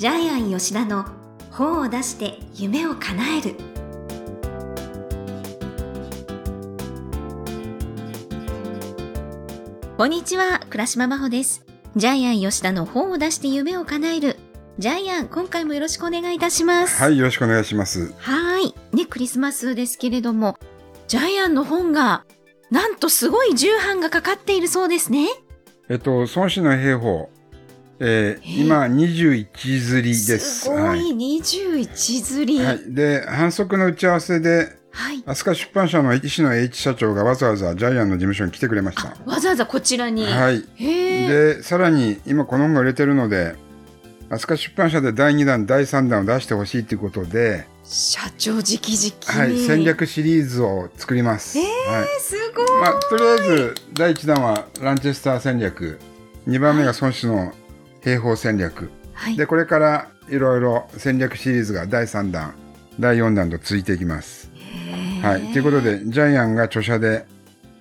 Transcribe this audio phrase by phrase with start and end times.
[0.00, 1.04] ジャイアン吉田の
[1.50, 3.54] 本を出して夢を叶える。
[9.98, 11.66] こんにちは倉島真帆です。
[11.96, 14.36] ジャイアン吉田の本を出して夢を叶える。
[14.78, 16.98] ジャイアン今回もよろしくお願いいたします。
[17.02, 18.14] はい、よろしくお願いします。
[18.16, 18.74] はい。
[18.96, 20.56] ねクリスマスですけれども
[21.08, 22.24] ジャイアンの本が
[22.70, 25.26] なんとすごい重版がかかっているそうですね。
[25.90, 27.28] えっと、孫子の兵法、
[28.00, 28.64] えーえー？
[28.64, 29.46] 今21
[29.86, 30.60] 釣りです。
[30.62, 32.64] すごはい21釣り。
[32.64, 32.80] はい。
[32.94, 35.22] で、反則の打ち合わせで、はい。
[35.26, 39.14] 飛鳥出版社の石野栄一社長がわざわざジャイアンの事務所に来てくれました。
[39.30, 40.24] わざわざこちらに。
[40.24, 40.64] はい。
[40.78, 43.54] で、さらに今この本が売れてるので、
[44.30, 49.38] 飛鳥出版社で第2弾、第3弾を出してほしいということで、社長直々に。
[49.38, 49.84] はい、戦。
[49.84, 51.58] 略シリーズを作ります。
[51.58, 51.66] えは
[52.02, 52.06] い。
[52.20, 52.80] すごい。
[52.80, 55.98] まあ、とりあえず、第1弾はランチェスター戦略、
[56.48, 57.52] 2番目が孫子の
[58.02, 59.36] 兵法戦略、はい。
[59.36, 62.54] で、これからいろいろ戦略シリーズが第3弾、
[62.98, 64.50] 第4弾と続いていきます。
[65.22, 65.52] はい。
[65.52, 67.26] ということで、ジャイアンが著者で、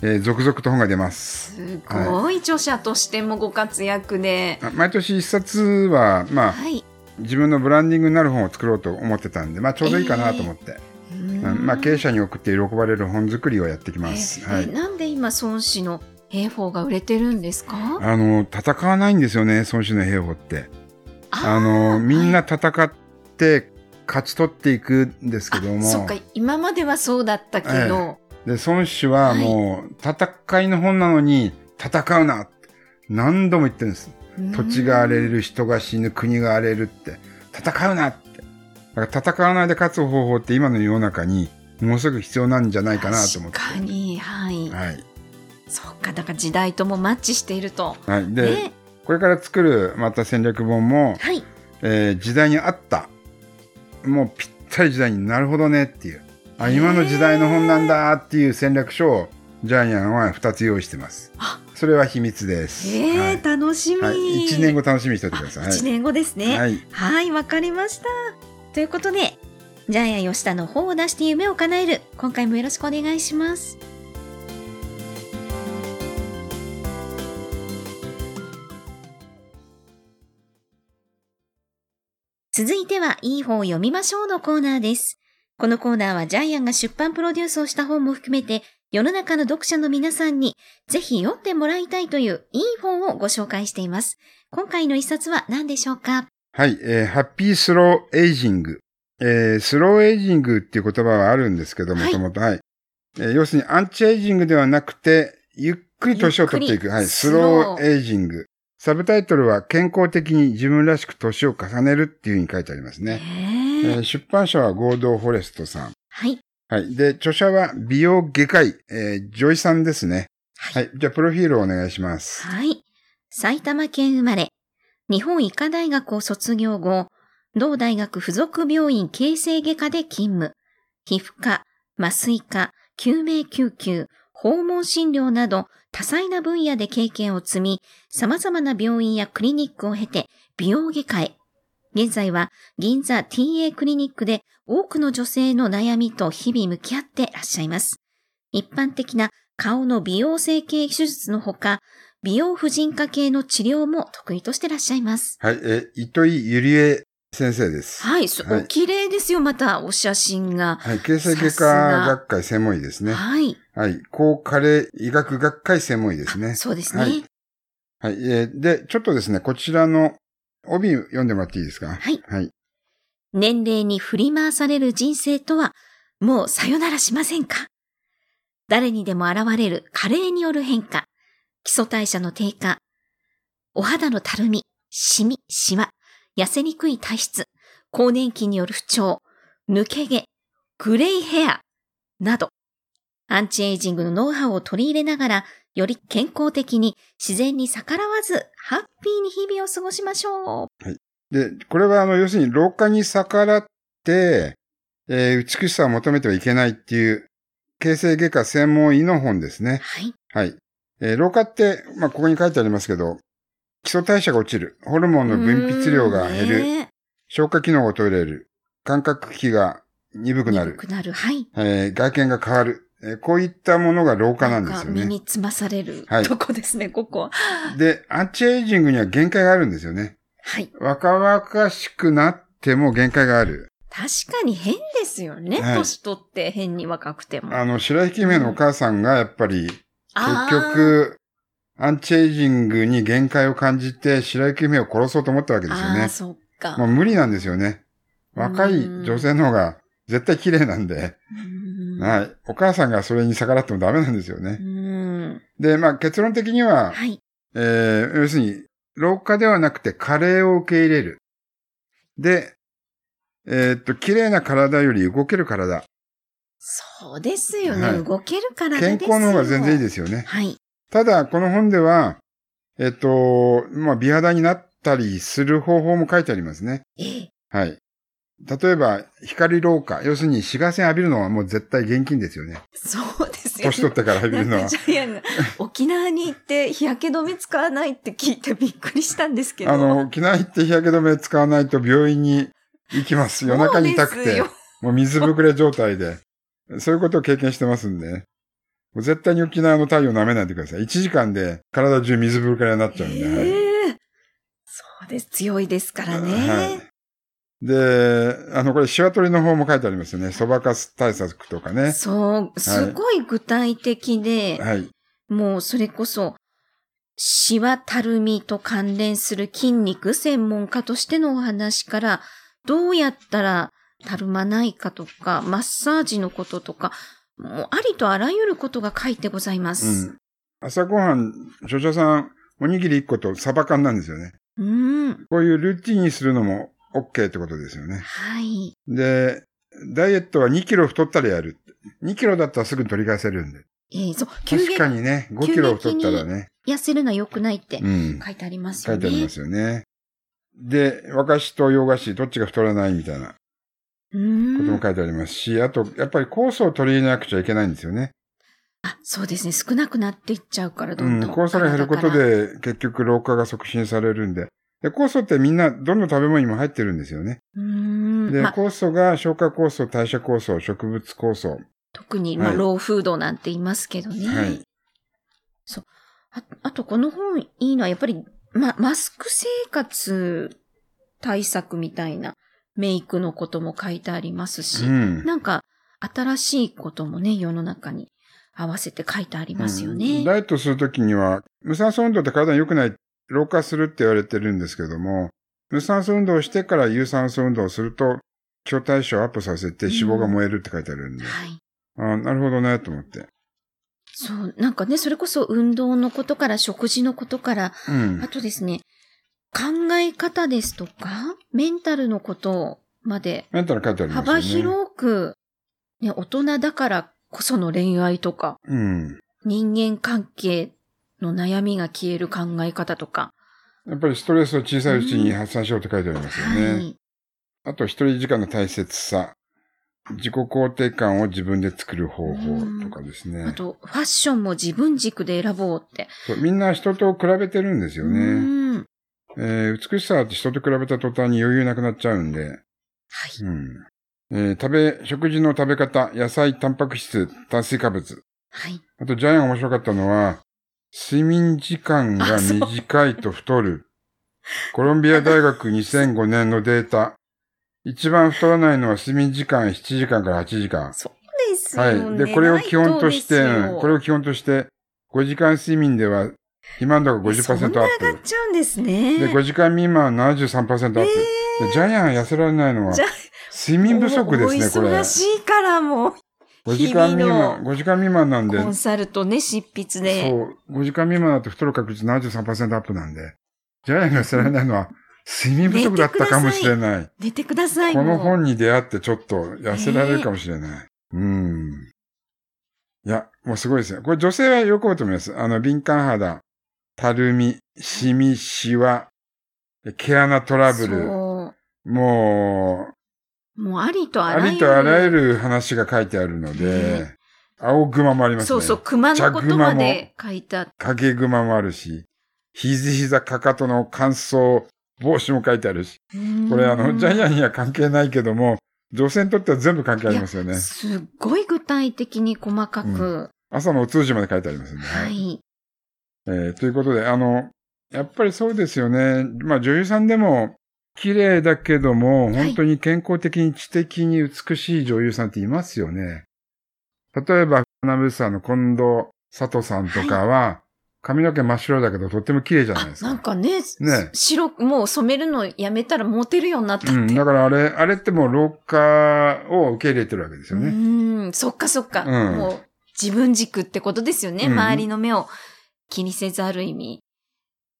[0.02, 1.56] えー続々と本が出ます。
[1.56, 4.60] すごい著者としてもご活躍で。
[4.62, 6.86] あ毎年一冊は、まあ、はい。
[7.20, 10.78] 自分のブランディングになる本を作ろうと思ってたんで、まあ、ちょうどいいかなと思って、
[11.42, 14.48] まあ、経営者に送って喜ばれる本作りをやってきます。
[14.48, 14.64] はい。
[14.64, 18.00] ええなんで今孫子の兵法が売れてるんですか？
[18.02, 20.70] あの、戦わないんですよね、孫子の兵法って。
[21.32, 22.92] あの、みんな戦っ
[23.38, 23.72] て
[24.08, 28.18] 勝ち取っていくんですけども、あそっか今まではそうだったけど。
[28.46, 32.70] で、孫子はもう、戦いの本なのに、戦うなって
[33.10, 34.12] 何度も言ってるんです。
[34.56, 37.20] 土地が荒れる、人が死ぬ、国が荒れるって、
[37.54, 38.42] 戦うなって。
[38.96, 41.50] だから戦わないで勝つ方法って今の世の中に、
[41.82, 43.60] ものすごく必要なんじゃないかなと思って。
[43.60, 44.70] 確かにはい。
[44.70, 45.04] はい。
[46.02, 47.96] かだから時代ともマッチしていると。
[48.06, 48.34] はい。
[48.34, 48.72] で、ね。
[49.06, 51.44] これから作るまた戦略本も、はい。
[51.82, 53.10] えー時代に合った、
[54.06, 56.22] もうぴったり時代になるほどねっていう、
[56.58, 59.30] あ、今の時代の本なんだっていう戦略書を
[59.64, 61.60] ジャイアンは2つ用意してますあ。
[61.76, 62.90] それは秘密です。
[62.90, 64.02] ええはい楽しみ。
[64.02, 65.66] はい、1年後楽しみにしておいてください。
[65.66, 66.60] あ1年後ですね。
[66.60, 66.80] はい。
[66.92, 68.06] はい、わかりました。
[68.74, 69.38] ということで、
[69.88, 72.02] ジャイアン吉田の本を出して夢を叶える。
[72.18, 73.78] 今回もよろしくお願いします。
[82.60, 85.18] 続いては、いい本を読みましょうのコーナーです。
[85.58, 90.58] このコーナーはジャイアンが出版プロデュースをした本も含めて、世の中の読者の皆さんに
[90.90, 94.18] ぜひ読んでもらいたいといういい本をご紹介しています。
[94.52, 96.28] 今回の一冊は何でしょうか？
[96.52, 98.82] はい、えーハッピースローエイジング。
[99.22, 102.60] えースローエイジングっていう言葉はあるんですけども、はいともと、はい。
[103.20, 106.90] えー要するにアンチエイジングではなくて、ゆっくり年を取っていく。
[106.90, 108.48] はい、スローエイジング。
[108.82, 113.22] サブタイトルは健康的に自分らしく年を重ねるっていうふうに書いてありますね。
[113.86, 115.92] えー出版社は合同フォレストさん。
[116.10, 116.40] はい。
[116.70, 116.96] はい。
[116.96, 120.28] で、著者は美容外科医、えージョイさんですね。
[120.58, 120.90] はい。
[120.96, 122.46] じゃあ、プロフィールをお願いします。
[122.48, 122.84] はい。
[123.30, 124.50] 埼玉県生まれ。
[125.10, 127.08] 日本医科大学を卒業後、
[127.56, 130.54] 同大学附属病院形成外科で勤務。
[131.06, 131.64] 皮膚科、
[131.98, 140.28] 麻酔科、救命救急、訪問診療など多彩な分野で経験を積み、様々な病院やクリニックを経て
[140.58, 141.36] 美容外科へ。
[141.96, 148.00] 現在は銀座 TA クリニックで多くの女性の悩みと日々向き合ってらっしゃいます。
[148.52, 151.80] 一般的な顔の美容整形手術のほか、
[152.22, 155.38] 美容婦人科系の治療も得意としてらっしゃいます。
[155.40, 155.60] はい。
[155.64, 158.02] え糸井ゆりえ先生です。
[158.04, 160.78] はい、そはいお綺麗ですよ、またお写真が。
[160.82, 161.00] はい。
[161.00, 161.66] 形成外科
[162.08, 163.14] 学会専門医ですね。
[163.14, 163.56] はい。
[163.76, 164.02] はい。
[164.12, 166.56] 高加齢医学学会専門医ですね。
[166.56, 167.02] そうですね。
[167.02, 167.24] はい
[168.02, 168.14] はい。
[168.30, 170.16] えーで、ちょっとですね、こちらの
[170.66, 171.88] 帯読んでもらっていいですか？
[171.88, 172.22] はい。
[172.28, 172.50] はい。
[173.34, 175.74] 年齢に振り回される人生とは、
[176.20, 177.68] もうさよならしませんか？
[178.68, 181.06] 誰にでも現れる加齢による変化、
[181.64, 182.78] 基礎代謝の低下、
[183.74, 185.90] お肌のたるみ、シミ、シワ、
[186.40, 187.46] 痩せにくい体質、
[187.92, 189.22] 更年期による不調、
[189.70, 190.24] 抜け毛、
[190.78, 191.60] グレイヘア、
[192.22, 192.50] など、
[193.28, 195.46] アンチエイジングのノウハウを取り入れながら、
[195.76, 200.68] より健康的に自然に逆らわず、ハッピーに日々を過ごしましょう。
[201.30, 203.66] で、これはあの、要するに老化に逆らっ
[204.06, 204.56] て、
[205.10, 207.28] えー美しさを求めてはいけないっていう、
[207.80, 209.80] 形成外科専門医の本ですね。
[209.84, 210.14] はい。
[210.34, 210.56] はい。
[211.02, 213.18] えー老化って、まあ、ここに書いてありますけど、
[213.84, 216.90] 基礎代謝が落ちる、ホルモンの分泌量が減る、ね
[217.32, 218.50] 消化機能が衰える、
[218.84, 219.84] 感覚器が
[220.16, 221.12] 鈍くなる、鈍くなる。
[221.12, 221.48] はい。
[221.56, 225.02] えー外見が変わる、えーこういったものが老化なんですよね。
[225.02, 227.30] 身につまされるはいとこですね、ここ。
[227.78, 230.18] で、アンチエイジングには限界があるんですよね。
[230.42, 230.72] はい。
[230.80, 233.68] 若々しくなっても限界がある。
[233.90, 235.62] 確かに変ですよね。
[235.62, 237.56] はい年取って変に若くても。
[237.56, 241.19] あの、白雪姫のお母さんがやっぱり、結局、
[241.82, 246.10] アンチエイジングに限界を感じて白雪姫を殺そうと思ったわけですよねあー。
[246.10, 246.78] そっか。
[246.78, 247.84] もう無理なんですよね。
[248.36, 249.78] 若い女性の方が
[250.08, 252.36] 絶対綺麗なんで、うんはい。
[252.48, 254.64] お母さんがそれに逆らってもダメなんですよねう。
[254.64, 255.42] ん。
[255.60, 257.20] で、まあ結論的には、はい。
[257.56, 258.64] えー、要するに、
[258.96, 261.18] 老化ではなくて加齢を受け入れる。
[262.18, 262.56] で、
[263.48, 265.84] えーっと、綺麗な体より動ける体。
[266.60, 267.82] そうですよね。
[267.82, 270.26] はい動けるから健康の方が全然いいすですよね。
[270.28, 270.58] はい。
[270.92, 272.18] ただ、この本では、
[272.78, 276.82] えっと、まあ、美肌になったりする方法も書いてありますね。
[276.98, 277.04] え？
[277.04, 277.30] え。
[277.50, 277.78] はい。
[278.42, 280.02] 例えば、光老化。
[280.02, 282.62] 要するに紫外線浴びるのはもう絶対現金ですよね。
[282.74, 283.72] そうですよね。
[283.72, 284.78] 年取ってから浴びるのはなんか。
[284.78, 285.22] ジャイアンが
[285.58, 289.72] 沖縄に行って日焼け止め使わないって聞いてびっくりしたんですけど。
[289.74, 292.48] あの、沖縄行って日焼け止め使わないと病院に
[292.94, 293.46] 行きます。
[293.46, 294.42] 夜中に痛くて
[294.82, 296.18] もう水ぶくれ状態で。
[296.78, 298.24] そういうことを経験してますんで。
[298.94, 300.82] もう絶対に沖縄の太陽舐めないでください。
[300.82, 303.26] 1時間で体中水ぶくれになっちゃうんで。
[303.26, 303.70] はいええ
[304.66, 305.28] そうです。
[305.32, 306.32] 強いですからね。
[306.32, 306.90] はい。
[307.62, 310.32] で、あの、これ、シワ取りの方も書いてありますよね。
[310.32, 311.92] そばかす対策とかね。
[311.92, 314.88] そう、すごい具体的で、はい。
[315.28, 316.36] もうそれこそ、
[317.18, 322.22] シワたるみと関連する筋肉専門家としてのお話から、
[322.66, 323.72] どうやったら
[324.06, 326.94] たるまないかとか、マッサージのこととか、
[327.40, 330.08] もうありとあらゆることが書いてございまうす。
[330.10, 330.18] ん。
[330.62, 331.34] 朝ごはん、
[331.64, 334.34] 著者さん、おにぎり1個とサバ缶なんですよね。
[334.58, 335.26] うん。
[335.30, 338.00] こういうルーティンにするのも OK ってことですよね。
[338.00, 338.74] はい。
[338.88, 339.44] で、
[339.96, 341.58] ダイエットは2キロ太ったらやる。
[342.04, 343.64] 2キロだったらすぐ取り返せるんで。
[343.92, 346.48] えーそう、急確激かにね、5キロ太ったらね。
[346.68, 348.20] 痩せるのは良くないってうん。
[348.24, 349.02] 書いてありますよね。
[349.02, 349.84] 書いてありますよね。
[350.62, 353.34] で、和菓子と洋菓子、どっちが太らないみたいなう
[354.12, 354.72] こと。
[354.72, 358.12] も書いてありますし、あと、やっぱり酵素を取り入れなくちゃいけないんですよね。
[358.82, 359.52] あ、そうですね。
[359.52, 361.32] 少なくなっていっちゃうから、どうんん、どん。
[361.32, 364.48] 酵素が減ることで結局老化が促進されるんで。
[364.82, 367.40] で、酵素ってみんなどの食べ物にも入ってるんですよね。
[367.56, 368.32] うーん。
[368.32, 371.60] で、まあ、酵素が消化酵素、代謝酵素、植物酵素。
[371.92, 374.28] 特に、まあ、はいローフードなんて言いますけどね。
[374.28, 374.64] はい。
[376.32, 378.24] ああと、この本いいのは、やっぱり、
[378.54, 380.56] ま、マスク生活
[381.22, 382.36] 対策みたいな
[382.80, 385.26] メイクのことも書いてありますし、うん。
[385.26, 385.66] なんか、
[386.00, 388.08] 新しいこともね、世の中に
[388.56, 390.24] 合わせて書いてありますようんね。
[390.24, 392.96] ダイエットするときには、無酸素運動って体に良くない、
[393.28, 395.30] 老化するって言われてるんですけども、
[395.70, 398.20] 無酸素運動をしてから有酸素運動をすると、
[398.64, 401.60] 基礎代謝をアップさせて脂肪が燃えるって書いてあるんで、はい。
[401.98, 403.28] あなるほどね、と思って。
[404.14, 408.30] そう、なんかね、それこそ運動のことから食事のことから、うんあ。
[408.30, 408.80] とですね、
[409.52, 414.42] 考え方ですとか、メンタルのことまでメンタル書いてありますよね。
[414.42, 415.36] 幅広く、
[416.02, 419.20] ね、大人だからこその恋愛とか、うん。
[419.46, 420.72] 人間関係
[421.22, 423.32] の悩みが消える考え方とか。
[423.86, 426.74] やっぱりストレスを小さいうちに発散しようって書いてありますよね。
[426.74, 426.96] はい。
[427.66, 429.34] あと、一人時間の大切さ。
[430.12, 433.44] 自己肯定感を自分で作る方法とかですね。
[433.44, 436.08] あと、ファッションも自分軸で選ぼうって。
[436.26, 438.20] そうみんな人と比べてるんですようね。
[439.40, 439.70] ん。
[439.70, 442.48] えー美しさって人と比べた途端に余裕なくなっちゃうんで。
[442.50, 442.60] はい。
[443.44, 443.86] うん
[444.32, 448.24] えー食べ、食事の食べ方、野菜、タンパク質、炭水化物。
[448.52, 448.82] はい。
[449.00, 450.40] あと、ジャイアン面白かったのは、
[450.94, 453.86] 睡眠時間が短いと太る。
[454.74, 457.14] コロンビア大学 2005年のデータ。
[457.86, 460.94] 一番太らないのは睡眠時間7時間から8時間。
[460.94, 462.16] そうですよはね。
[462.16, 462.28] い。
[462.28, 463.44] で、これを基本として、
[463.80, 464.68] これを基本として、
[465.12, 466.30] 5時間睡眠では、
[466.74, 468.24] 肥満度がそん50%アッな上がっプ。
[468.24, 469.20] ちゃうですね。
[469.20, 470.96] で、5時間未満73%アップ。
[470.96, 472.96] でジャイアン痩せられないのは
[473.52, 474.98] 睡眠不足ですね、これ。
[474.98, 476.14] お忙しいからもう、
[476.66, 480.30] 5時間未満、5時間未満なんで、コンサルとね、執筆で。
[480.30, 483.36] そう、5時間未満だと太る確率73%アップなんで、
[483.86, 484.90] ジャイアンが痩せられないのは、
[485.44, 487.10] 睡眠不足だったかもしれない。
[487.20, 487.94] 出てください。
[487.94, 490.88] この本に出会ってちょっと痩せられるかもしれない。
[491.14, 491.72] うん。
[493.06, 494.02] いや、もうすごいですよ。
[494.02, 495.38] これ女性は喜ぶと思います。
[495.38, 496.42] あの、敏感肌、
[497.00, 499.08] たるみ、シミ、シワ、
[499.96, 501.54] 毛穴トラブル、そ
[501.86, 502.88] も
[503.56, 503.62] う。
[503.62, 504.52] もうありとう、ああらゆる。
[504.56, 507.16] りとあらゆる話が書いてあるのでね、
[507.58, 508.48] 青熊もありますね。
[508.48, 510.74] そうそう、熊のことまで書いてあって。
[510.78, 512.04] 影熊もあるし、
[512.54, 514.66] 肘膝かかとの乾燥
[515.02, 516.00] 防止も書いてあるし、
[516.50, 518.58] これあの、ジャイアンには関係ないけども、
[518.92, 520.56] 女性にとっては全部関係ありますよね。
[520.56, 523.30] すっごい具体的に細かく。
[523.52, 524.84] 朝のお通じまで書いてありますんで。
[524.86, 525.40] はい。
[526.28, 527.50] えーということで、あの、
[527.92, 529.26] やっぱりそうですよね。
[529.42, 530.56] まあ女優さんでも
[530.96, 536.26] 綺麗だけども、本当に健康的に知的に美しい女優さんっていますよね。
[537.16, 540.62] 例えば、アナウンサーの近藤佐藤さんとかは、
[541.02, 543.08] 髪の毛真っ白だけどとっても綺麗じゃないですか。
[543.08, 547.00] なんかね、ね白く、もう染めるのやめたらモテるようになったって。
[547.00, 550.68] うん、だからあれ、あれってもう老化を受け入れてるわけですよね。
[550.68, 552.04] うん、そっかそっか。
[552.04, 552.64] うんもう
[553.02, 554.48] 自分軸ってことですよね。
[554.48, 555.30] うん周りの目を
[555.90, 557.00] 気にせずある意味。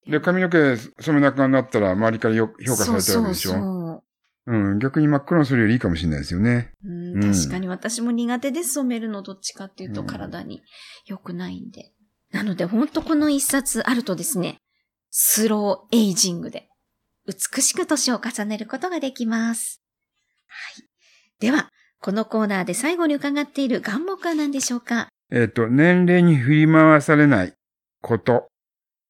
[0.08, 3.52] で、髪の毛染めなくなったら周りからよ評価されてるわけでしょ？
[3.52, 4.04] そうそう
[4.48, 6.72] うん、逆に真っ黒にするよりいいかもしれないですよね。
[6.82, 8.74] そう、うんうん確かに私も苦手です。
[8.74, 10.64] 染めるのどっちかっていうとうん体に
[11.06, 11.92] 良くないんで。
[12.32, 14.58] なので本当この一冊あるとですね、
[15.12, 16.68] スローエイジングで
[17.28, 19.82] 美しく年を重ねることができます。
[20.48, 20.86] はい。
[21.40, 25.10] では、このコーナーで最後に伺っている願目は何でしょうか？
[25.32, 27.54] えっ、と、年齢に振り回されない
[28.02, 28.48] こと。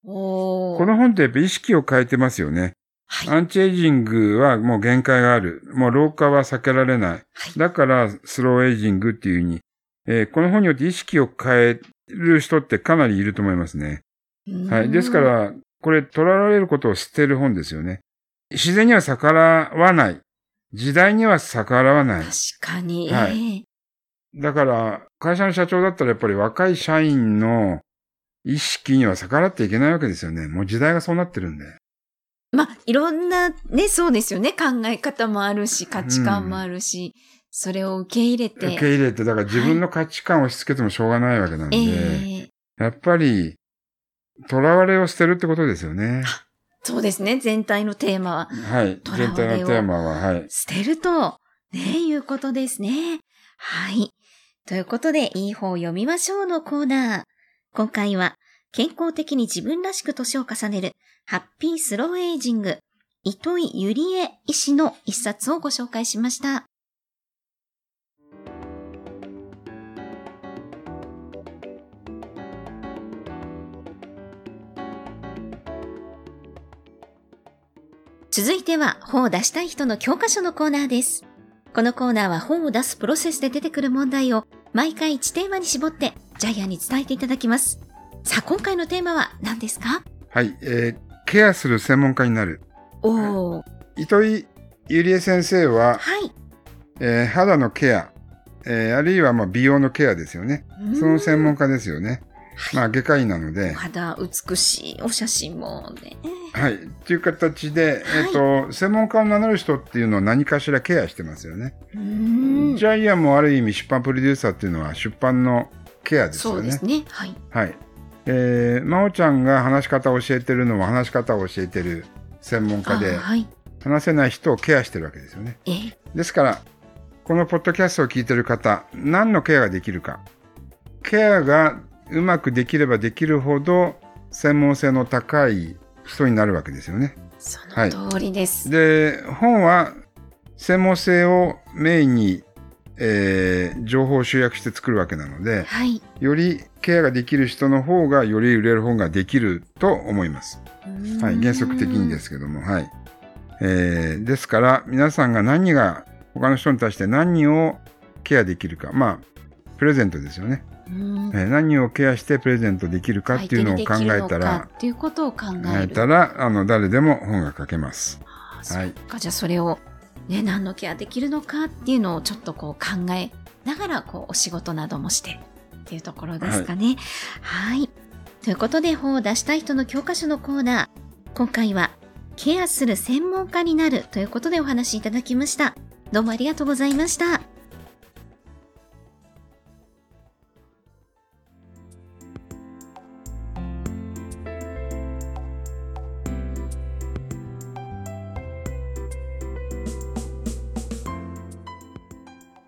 [0.05, 2.74] この本ってやっぱ意識を変えてますよね。
[3.05, 3.29] はい。
[3.29, 5.63] アンチエイジングはもう限界がある。
[5.74, 7.12] もう老化は避けられない。
[7.12, 7.24] はい
[7.58, 9.60] だからスローエイジングっていうふうに、
[10.08, 14.01] えーこの本によって意識を変える人ってかなりいると思いますね。
[14.69, 14.91] はい。
[14.91, 18.00] ですか、ら、これ、捉られることを捨てる本ですよね。
[18.51, 20.19] 自然には逆らわない。
[20.74, 22.24] 時代には逆らわない。
[22.24, 23.12] 確かに。
[23.12, 23.63] はええ
[24.36, 27.81] だから、会社の社長だったらやっぱり若い社員の
[28.46, 30.48] 意識には逆らっていけないわけですよね。
[30.48, 31.65] もう時代がそうなってるんで。
[32.51, 34.51] まあ、いろんなね、そうですよね。
[34.53, 37.13] 考え方もあるし、価値観もあるし、
[37.51, 38.67] それを受け入れて。
[38.67, 43.55] 受け入れて、だから自分の価値観を押し付けてもしょうがないわけなんで、ええやっぱり、
[44.50, 46.24] 囚われを捨てるってことですよね。
[46.84, 47.39] そうですね。
[47.39, 48.46] 全体のテーマは。
[48.46, 49.01] はい。
[49.17, 50.46] 全体のテーマは、はい。
[50.50, 51.39] 捨てると、
[51.74, 53.19] ね、いうことですね。
[53.58, 54.12] はい。
[54.65, 57.24] ということで、いい方を読みましょうのコーナー。
[57.71, 58.35] 今回は、
[58.71, 60.95] 健康的に自分らしく年を重ねる、
[61.25, 62.79] ハッピースローエイジング、
[63.23, 66.65] 糸井ゆりえ医師の一冊をご紹介しました。
[78.31, 81.25] 続いては本を出したい人の教科書のコーナーです。
[81.73, 87.81] このコーナーは本を出すプロセスで出てくる問題を毎回1テーマに絞ってジャイアンに伝えていただきます。
[88.24, 90.03] さあ、今回のテーマは何ですか？
[90.29, 90.58] はい。
[90.62, 92.62] えーケアする専門家になる。
[93.03, 93.63] おー、
[93.98, 94.48] 糸井
[94.88, 96.31] ゆりえ先生は、はい。
[97.01, 98.10] えー肌のケア、
[98.65, 100.65] えーあるいはまあ美容のケアですよね。
[100.98, 102.22] その専門家ですよね。
[102.74, 106.17] まあ外科医なのおで、肌美しいお写真もね。
[106.53, 106.75] はい。
[106.75, 111.75] っていう形で、はいえっ、と、専門家を名乗る人っていうのを何かしらケアしてますよね。
[111.93, 115.69] ジャイアンもある意味出版プロデューサーっていうのは出版の
[116.09, 116.59] ケアですよね。
[116.59, 117.05] そうですね。
[117.09, 117.35] はい。
[117.51, 117.75] はい。
[118.25, 122.05] えー、真央ちゃんが話し方を教えてるのは話し方を教えてる
[122.41, 123.47] 専門家で、あはい。
[123.83, 125.57] 話せない人をケアしてるわけですよね。
[125.65, 126.61] えーですから、
[127.23, 130.19] このポッドキャストを聞いてる方、何のケアができるか。
[131.03, 133.95] ケアがうまくできればできるほど、
[134.31, 137.15] 専門性の高い人になるわけですよね。
[137.37, 138.71] その通りです。
[138.71, 139.93] で、本は
[140.57, 142.43] 専門性をメインに、
[143.00, 146.01] えー情報を集約して作るわけなので、はい。
[146.20, 150.62] よりケアができる人の方がより売れる本ができると思います。
[151.22, 152.91] はい、原則的にですけども、はい。
[153.62, 157.77] えーですから、皆さんが何が、他の人に対して何を
[158.24, 159.39] ケアできるか、まあ、
[159.77, 160.63] プレゼントですよね。
[160.88, 168.20] えー何をケアしてプレゼントできるかっていうのを考えたらか、っていうことを考考えたら、あの、誰でも本が書けます。
[168.74, 169.79] はいじゃあそれを、
[170.29, 173.31] ね、何のケアできるのかっていうのをちょっとこう考え
[173.65, 175.39] ながら、こう、お仕事などもして
[175.75, 176.98] っていうところですかね。
[177.41, 177.89] はい。
[178.43, 181.36] ということで、本を出したい人の教科書のコーナー。
[181.36, 181.91] 今回は、
[182.36, 185.75] ケアする専門家になるということでお話しいただきました。
[186.12, 187.49] どうもありがとうございました。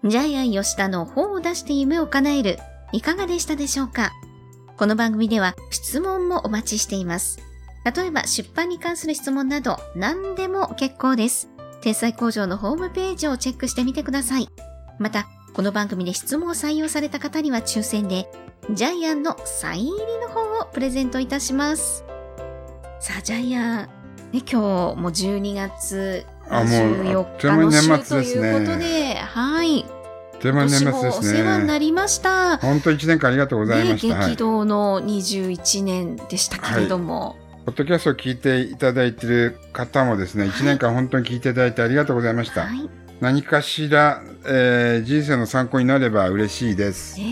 [0.04, 2.58] ジャイアン吉田の本を出して夢を叶える、
[2.92, 4.12] いかがでしたでしょうか？
[4.76, 7.38] この番組では質問もお待ちしています。
[7.86, 11.50] 例えば出版に関する質問など何でも結構です。
[11.82, 14.50] 天才工場のホームページをチェックしてみてください。
[14.98, 18.28] また、この番組で質問を採用された方には抽選で、
[18.72, 22.04] ジャイアンのサイン入りの本をプレゼントいたします。
[23.00, 23.90] さあ、ジャイアン、
[24.32, 24.58] ね、今日
[25.00, 29.86] も12月あもうあっ24日のという間に年末ですねいうことで、はい。
[30.42, 31.80] でも年末今年もおです世話になね。
[31.80, 32.58] りました。
[32.58, 34.16] 本当一年間ありがとうございました。
[34.16, 42.62] ね、はい激動の21年でしたけれども、ポッドキャストを聞いていただいている方もですね、1年間本当に聞いていただいてありがとうございました。
[42.62, 42.90] はい。
[43.22, 47.20] 何かしら、えー人生の参考になれば嬉しいです。
[47.20, 47.26] ね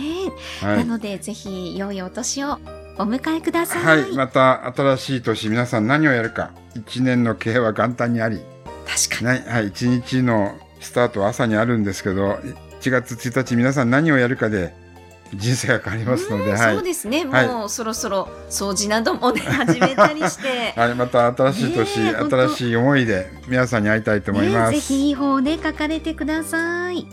[0.61, 0.75] えは。
[0.75, 2.59] ないので、ぜひ、良いお年を
[2.99, 3.79] お迎えくださ。
[3.79, 4.15] はいい。
[4.15, 6.51] また新しい年、皆さん何をやるか。
[6.75, 8.39] 1年の経営は元旦にあり。
[9.09, 9.45] 確かに。
[9.45, 9.71] ね、はい。
[9.71, 12.39] 1日のスタートは朝にあるんですけど、
[12.81, 14.73] 1月1日皆さん何をやるかで
[15.33, 16.75] 人生が変わりますので、うんはい。
[16.75, 17.25] そうですね。
[17.25, 20.73] はいもうそろそろ掃除などもね、始めたりして。
[20.79, 20.95] はい。
[20.95, 24.71] また新しい年、ね新しい思いで皆さんに会いたいと思います。
[24.71, 27.07] ね、ぜひいい方で書かれてください。